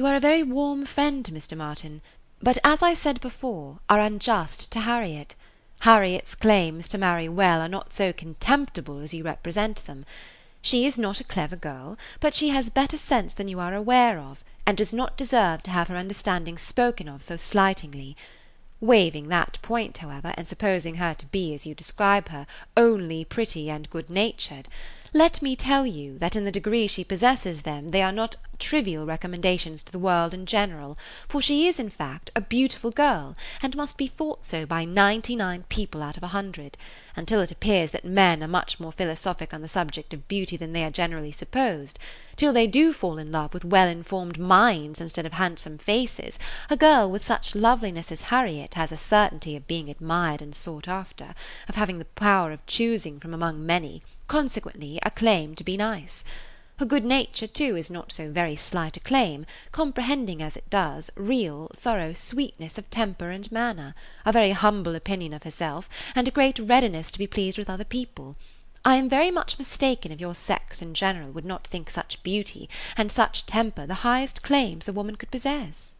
[0.00, 1.54] You are a very warm friend Mr.
[1.54, 2.00] Martin,
[2.40, 5.34] but, as I said before, are unjust to Harriet.
[5.80, 10.06] Harriet's claims to marry well are not so contemptible as you represent them.
[10.62, 14.18] She is not a clever girl, but she has better sense than you are aware
[14.18, 18.16] of, and does not deserve to have her understanding spoken of so slightingly.
[18.80, 23.68] Waiving that point, however, and supposing her to be, as you describe her, only pretty
[23.68, 24.66] and good natured,
[25.12, 29.04] let me tell you that in the degree she possesses them they are not trivial
[29.04, 30.96] recommendations to the world in general,
[31.28, 35.34] for she is, in fact, a beautiful girl, and must be thought so by ninety
[35.34, 36.78] nine people out of a hundred,
[37.16, 40.72] until it appears that men are much more philosophic on the subject of beauty than
[40.72, 41.98] they are generally supposed;
[42.36, 46.38] till they do fall in love with well informed minds instead of handsome faces,
[46.68, 50.86] a girl with such loveliness as Harriet has a certainty of being admired and sought
[50.86, 51.34] after,
[51.68, 56.22] of having the power of choosing from among many consequently a claim to be nice.
[56.76, 61.10] Her good nature, too, is not so very slight a claim, comprehending as it does
[61.16, 63.92] real, thorough sweetness of temper and manner,
[64.24, 67.82] a very humble opinion of herself, and a great readiness to be pleased with other
[67.82, 68.36] people.
[68.84, 72.68] I am very much mistaken if your sex in general would not think such beauty
[72.96, 75.90] and such temper the highest claims a woman could possess."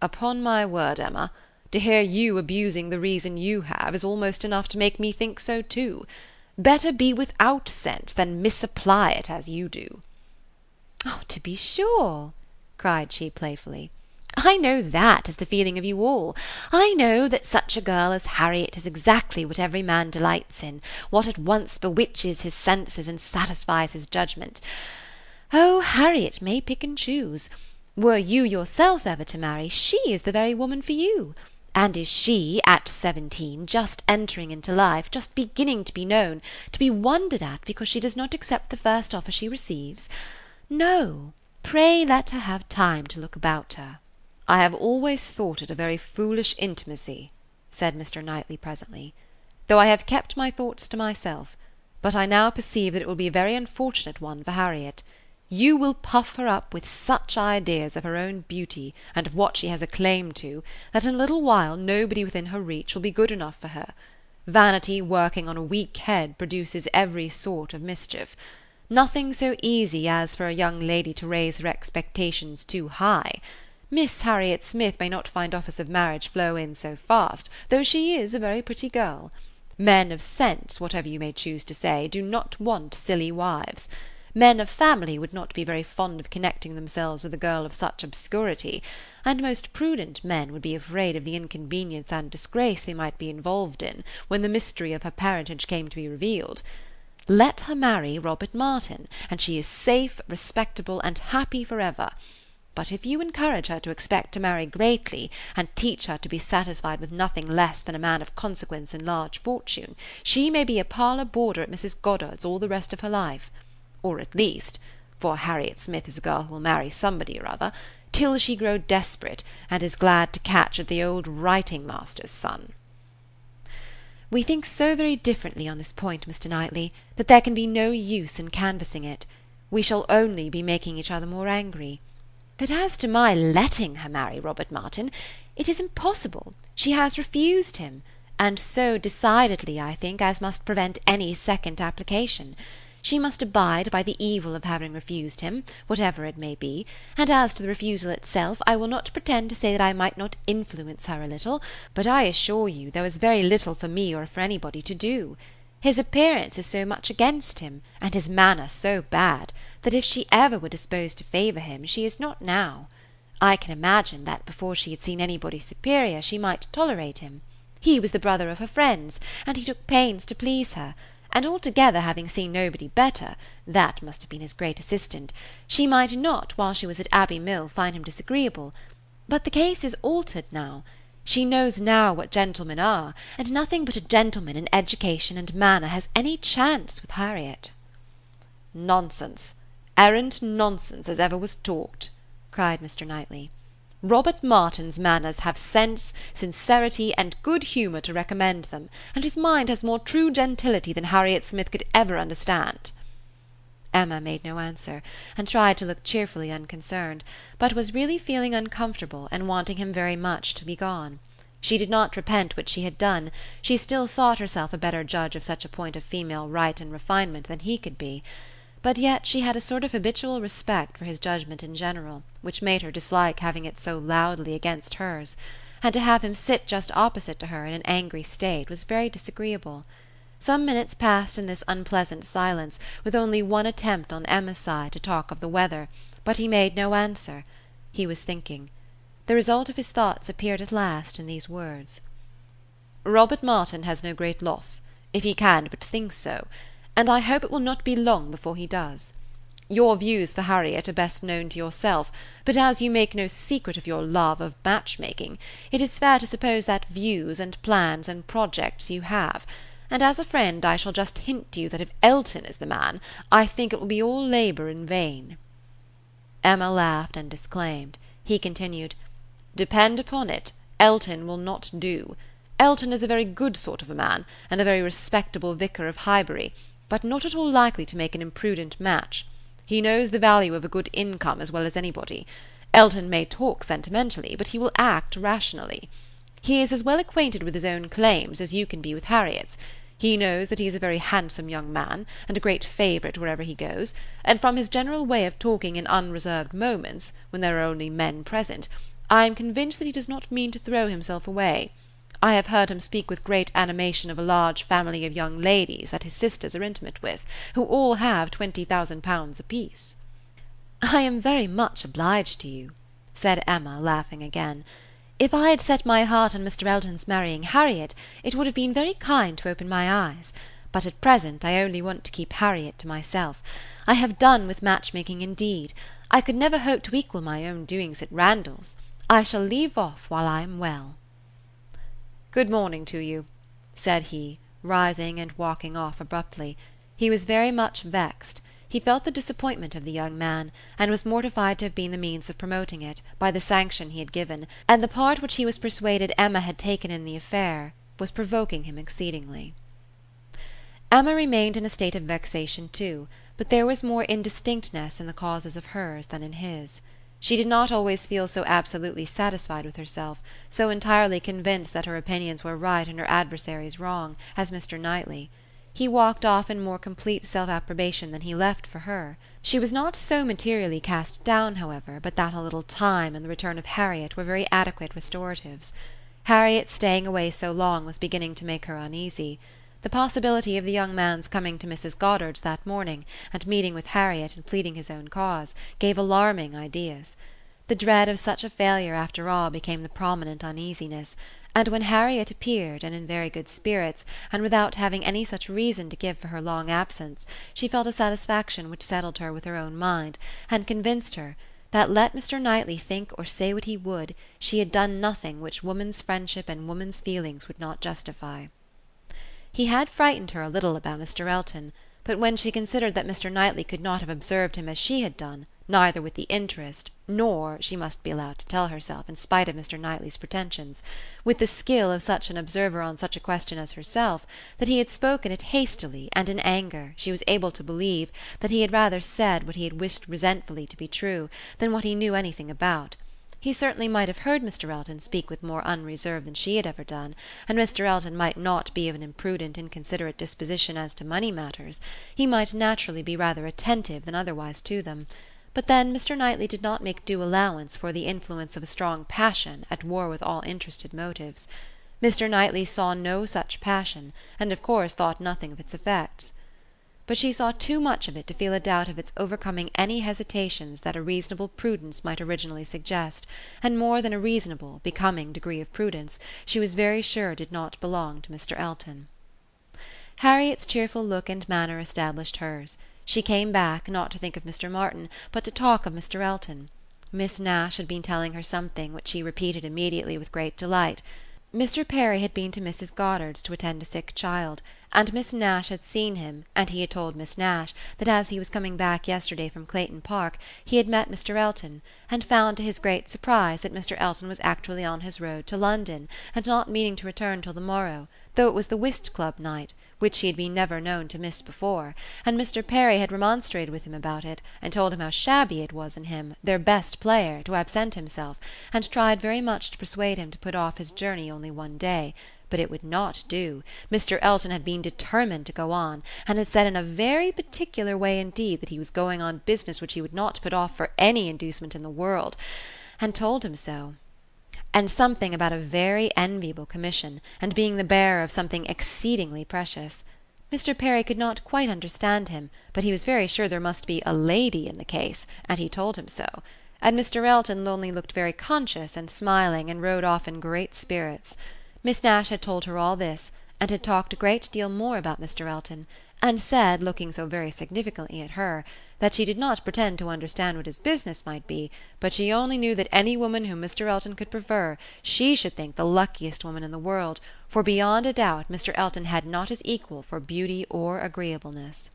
[0.00, 1.32] "Upon my word, Emma,
[1.72, 5.40] to hear you abusing the reason you have is almost enough to make me think
[5.40, 6.06] so too.
[6.58, 10.02] Better be without sense than misapply it as you do."
[11.04, 12.32] "Oh, to be sure!"
[12.78, 13.90] cried she playfully.
[14.38, 16.34] "I know that is the feeling of you all.
[16.72, 20.80] I know that such a girl as Harriet is exactly what every man delights in,
[21.10, 24.60] what at once bewitches his senses and satisfies his judgment.
[25.52, 27.50] Oh, Harriet may pick and choose.
[27.96, 31.34] Were you yourself ever to marry, she is the very woman for you.
[31.78, 36.40] And is she, at seventeen, just entering into life, just beginning to be known,
[36.72, 40.08] to be wondered at because she does not accept the first offer she receives?
[40.70, 43.98] No, pray let her have time to look about her."
[44.48, 47.30] "I have always thought it a very foolish intimacy,"
[47.70, 48.24] said Mr.
[48.24, 49.12] Knightley presently,
[49.66, 51.58] "though I have kept my thoughts to myself;
[52.00, 55.02] but I now perceive that it will be a very unfortunate one for Harriet.
[55.48, 59.56] You will puff her up with such ideas of her own beauty, and of what
[59.56, 63.02] she has a claim to, that in a little while nobody within her reach will
[63.02, 63.94] be good enough for her.
[64.48, 68.36] Vanity working on a weak head produces every sort of mischief.
[68.90, 73.40] Nothing so easy as for a young lady to raise her expectations too high.
[73.88, 78.16] Miss Harriet Smith may not find offers of marriage flow in so fast, though she
[78.16, 79.30] is a very pretty girl.
[79.78, 83.88] Men of sense, whatever you may choose to say, do not want silly wives.
[84.38, 87.72] Men of family would not be very fond of connecting themselves with a girl of
[87.72, 88.82] such obscurity,
[89.24, 93.30] and most prudent men would be afraid of the inconvenience and disgrace they might be
[93.30, 96.60] involved in when the mystery of her parentage came to be revealed.
[97.28, 102.10] Let her marry Robert Martin, and she is safe, respectable, and happy for ever.
[102.74, 106.38] But if you encourage her to expect to marry greatly, and teach her to be
[106.38, 110.78] satisfied with nothing less than a man of consequence and large fortune, she may be
[110.78, 111.98] a parlour boarder at Mrs.
[112.02, 113.50] Goddard's all the rest of her life
[114.06, 114.78] or at least
[115.18, 117.72] for Harriet Smith is a girl who will marry somebody or other
[118.12, 122.72] till she grow desperate, and is glad to catch at the old writing master's son."
[124.30, 126.48] "We think so very differently on this point, Mr.
[126.48, 129.26] Knightley, that there can be no use in canvassing it.
[129.70, 132.00] We shall only be making each other more angry.
[132.58, 135.10] But as to my letting her marry Robert Martin,
[135.56, 136.54] it is impossible.
[136.74, 138.02] She has refused him,
[138.38, 142.54] and so decidedly, I think, as must prevent any second application.
[143.08, 146.84] She must abide by the evil of having refused him, whatever it may be;
[147.16, 150.18] and as to the refusal itself, I will not pretend to say that I might
[150.18, 151.62] not influence her a little,
[151.94, 155.36] but I assure you there was very little for me or for anybody to do.
[155.80, 159.52] His appearance is so much against him, and his manner so bad,
[159.82, 162.88] that if she ever were disposed to favour him, she is not now.
[163.40, 167.42] I can imagine that before she had seen anybody superior she might tolerate him.
[167.78, 170.96] He was the brother of her friends, and he took pains to please her
[171.32, 175.32] and altogether having seen nobody better that must have been his great assistant
[175.66, 178.72] she might not while she was at Abbey Mill find him disagreeable;
[179.28, 180.84] but the case is altered now.
[181.24, 185.88] She knows now what gentlemen are, and nothing but a gentleman in education and manner
[185.88, 187.72] has any chance with Harriet."
[188.72, 189.54] "Nonsense,
[189.98, 192.10] arrant nonsense as ever was talked!"
[192.52, 193.04] cried Mr.
[193.04, 193.50] Knightley.
[194.02, 199.70] Robert Martin's manners have sense, sincerity, and good humour to recommend them, and his mind
[199.70, 202.92] has more true gentility than Harriet Smith could ever understand."
[203.94, 205.02] Emma made no answer,
[205.38, 207.24] and tried to look cheerfully unconcerned,
[207.58, 211.18] but was really feeling uncomfortable and wanting him very much to be gone.
[211.62, 213.30] She did not repent what she had done;
[213.62, 216.92] she still thought herself a better judge of such a point of female right and
[216.92, 218.22] refinement than he could be.
[218.86, 222.62] But yet she had a sort of habitual respect for his judgment in general, which
[222.62, 225.36] made her dislike having it so loudly against hers;
[225.82, 229.08] and to have him sit just opposite to her in an angry state was very
[229.08, 229.84] disagreeable.
[230.38, 235.00] Some minutes passed in this unpleasant silence, with only one attempt on Emma's side to
[235.00, 235.88] talk of the weather,
[236.22, 237.44] but he made no answer.
[237.90, 238.70] He was thinking.
[239.26, 242.00] The result of his thoughts appeared at last in these words:
[243.02, 244.80] "Robert Martin has no great loss,
[245.12, 246.46] if he can but think so
[246.96, 249.12] and I hope it will not be long before he does.
[249.68, 252.10] Your views for Harriet are best known to yourself,
[252.46, 255.38] but as you make no secret of your love of match making,
[255.70, 259.46] it is fair to suppose that views and plans and projects you have;
[259.90, 262.64] and as a friend I shall just hint to you that if Elton is the
[262.64, 265.36] man, I think it will be all labour in vain."
[266.42, 267.98] Emma laughed and disclaimed.
[268.24, 268.94] He continued:
[269.54, 272.16] "Depend upon it, Elton will not do.
[272.58, 275.98] Elton is a very good sort of a man, and a very respectable vicar of
[275.98, 276.54] Highbury
[276.88, 279.26] but not at all likely to make an imprudent match.
[279.64, 282.26] He knows the value of a good income as well as anybody.
[282.72, 285.88] Elton may talk sentimentally, but he will act rationally.
[286.40, 289.58] He is as well acquainted with his own claims as you can be with Harriet's.
[289.98, 293.42] He knows that he is a very handsome young man, and a great favourite wherever
[293.42, 293.94] he goes,
[294.24, 298.22] and from his general way of talking in unreserved moments, when there are only men
[298.22, 298.68] present,
[299.08, 301.72] I am convinced that he does not mean to throw himself away.
[302.22, 305.90] I have heard him speak with great animation of a large family of young ladies
[305.90, 309.96] that his sisters are intimate with, who all have twenty thousand pounds apiece."
[310.80, 312.70] "I am very much obliged to you,"
[313.14, 314.64] said Emma, laughing again.
[315.18, 316.66] "If I had set my heart on Mr.
[316.66, 320.32] Elton's marrying Harriet, it would have been very kind to open my eyes;
[320.72, 323.42] but at present I only want to keep Harriet to myself.
[323.86, 325.74] I have done with match making indeed.
[326.10, 328.74] I could never hope to equal my own doings at Randalls.
[329.10, 330.94] I shall leave off while I am well."
[332.36, 333.24] "Good morning to you,"
[333.76, 336.58] said he, rising and walking off abruptly.
[336.94, 338.42] He was very much vexed.
[338.68, 341.96] He felt the disappointment of the young man, and was mortified to have been the
[341.96, 345.46] means of promoting it, by the sanction he had given, and the part which he
[345.46, 349.54] was persuaded Emma had taken in the affair was provoking him exceedingly.
[350.92, 353.08] Emma remained in a state of vexation too,
[353.38, 356.82] but there was more indistinctness in the causes of hers than in his.
[357.18, 360.20] She did not always feel so absolutely satisfied with herself,
[360.50, 364.78] so entirely convinced that her opinions were right and her adversaries wrong, as Mr.
[364.78, 365.30] Knightley.
[365.72, 369.18] He walked off in more complete self approbation than he left for her.
[369.42, 373.28] She was not so materially cast down, however, but that a little time and the
[373.28, 375.72] return of Harriet were very adequate restoratives.
[376.24, 379.38] Harriet's staying away so long was beginning to make her uneasy.
[379.86, 381.96] The possibility of the young man's coming to Mrs.
[381.96, 387.16] Goddard's that morning, and meeting with Harriet and pleading his own cause, gave alarming ideas.
[387.68, 391.14] The dread of such a failure after all became the prominent uneasiness,
[391.54, 395.88] and when Harriet appeared, and in very good spirits, and without having any such reason
[395.90, 397.24] to give for her long absence,
[397.54, 400.18] she felt a satisfaction which settled her with her own mind,
[400.50, 401.36] and convinced her
[401.70, 402.42] that let Mr.
[402.42, 406.66] Knightley think or say what he would, she had done nothing which woman's friendship and
[406.66, 408.46] woman's feelings would not justify.
[409.56, 411.30] He had frightened her a little about Mr.
[411.30, 411.72] Elton,
[412.04, 413.32] but when she considered that Mr.
[413.32, 417.56] Knightley could not have observed him as she had done, neither with the interest, nor,
[417.62, 419.80] she must be allowed to tell herself, in spite of Mr.
[419.80, 420.82] Knightley's pretensions,
[421.24, 424.26] with the skill of such an observer on such a question as herself,
[424.58, 428.50] that he had spoken it hastily and in anger, she was able to believe that
[428.50, 431.94] he had rather said what he had wished resentfully to be true, than what he
[431.94, 432.94] knew anything about.
[433.46, 434.70] He certainly might have heard Mr.
[434.72, 437.14] Elton speak with more unreserve than she had ever done,
[437.48, 437.84] and Mr.
[437.86, 441.80] Elton might not be of an imprudent inconsiderate disposition as to money matters;
[442.12, 445.06] he might naturally be rather attentive than otherwise to them;
[445.54, 446.18] but then Mr.
[446.18, 450.08] Knightley did not make due allowance for the influence of a strong passion at war
[450.08, 451.46] with all interested motives.
[452.02, 452.28] Mr.
[452.28, 456.32] Knightley saw no such passion, and of course thought nothing of its effects
[457.06, 460.00] but she saw too much of it to feel a doubt of its overcoming any
[460.00, 463.26] hesitations that a reasonable prudence might originally suggest,
[463.62, 467.78] and more than a reasonable, becoming degree of prudence she was very sure did not
[467.80, 468.58] belong to Mr.
[468.58, 469.06] Elton.
[470.16, 472.78] Harriet's cheerful look and manner established hers.
[473.04, 474.70] She came back, not to think of Mr.
[474.70, 476.20] Martin, but to talk of Mr.
[476.22, 476.70] Elton.
[477.12, 481.02] Miss Nash had been telling her something which she repeated immediately with great delight.
[481.54, 481.86] Mr.
[481.86, 482.94] Perry had been to Mrs.
[482.94, 484.60] Goddard's to attend a sick child,
[484.96, 488.38] and Miss Nash had seen him and he had told Miss Nash that as he
[488.38, 491.36] was coming back yesterday from Clayton Park he had met Mr.
[491.36, 493.94] Elton, and found to his great surprise that Mr.
[493.98, 497.60] Elton was actually on his road to London, and not meaning to return till the
[497.60, 501.18] morrow, though it was the whist club night which he had been never known to
[501.18, 502.66] miss before, and Mr.
[502.66, 506.04] Perry had remonstrated with him about it, and told him how shabby it was in
[506.04, 508.38] him, their best player, to absent himself,
[508.72, 512.14] and tried very much to persuade him to put off his journey only one day,
[512.50, 513.62] but it would not do.
[513.90, 514.18] Mr.
[514.22, 518.20] Elton had been determined to go on, and had said in a very particular way
[518.20, 521.28] indeed that he was going on business which he would not put off for any
[521.28, 522.36] inducement in the world,
[523.00, 523.94] and told him so
[524.76, 530.04] and something about a very enviable commission, and being the bearer of something exceedingly precious.
[530.52, 530.76] Mr.
[530.76, 534.12] Perry could not quite understand him, but he was very sure there must be a
[534.12, 536.26] lady in the case, and he told him so.
[536.82, 537.26] And Mr.
[537.26, 541.38] Elton only looked very conscious and smiling, and rode off in great spirits.
[541.82, 543.30] Miss Nash had told her all this,
[543.60, 545.46] and had talked a great deal more about Mr.
[545.46, 545.86] Elton,
[546.22, 548.64] and said, looking so very significantly at her,
[548.98, 552.56] that she did not pretend to understand what his business might be, but she only
[552.56, 553.86] knew that any woman whom Mr.
[553.86, 558.12] Elton could prefer, she should think the luckiest woman in the world, for beyond a
[558.12, 558.72] doubt Mr.
[558.74, 561.90] Elton had not his equal for beauty or agreeableness.